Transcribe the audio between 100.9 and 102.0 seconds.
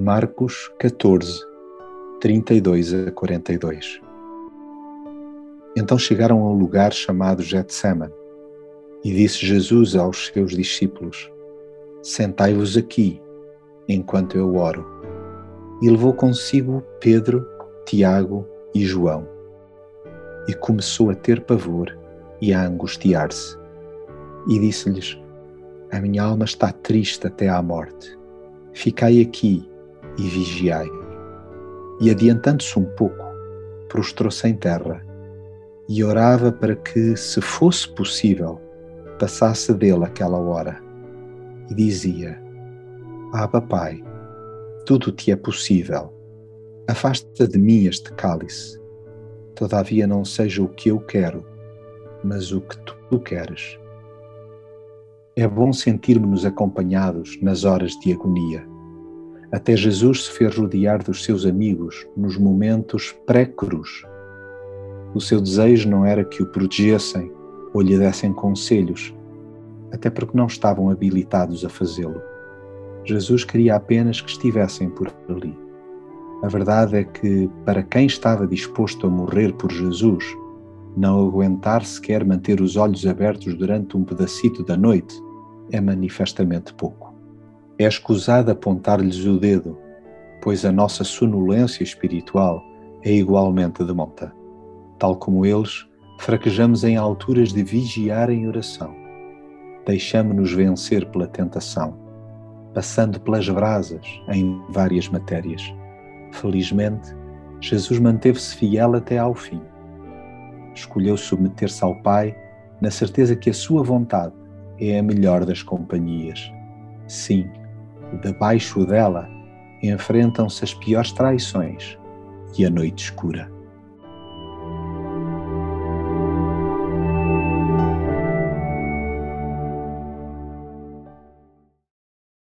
pela tentação,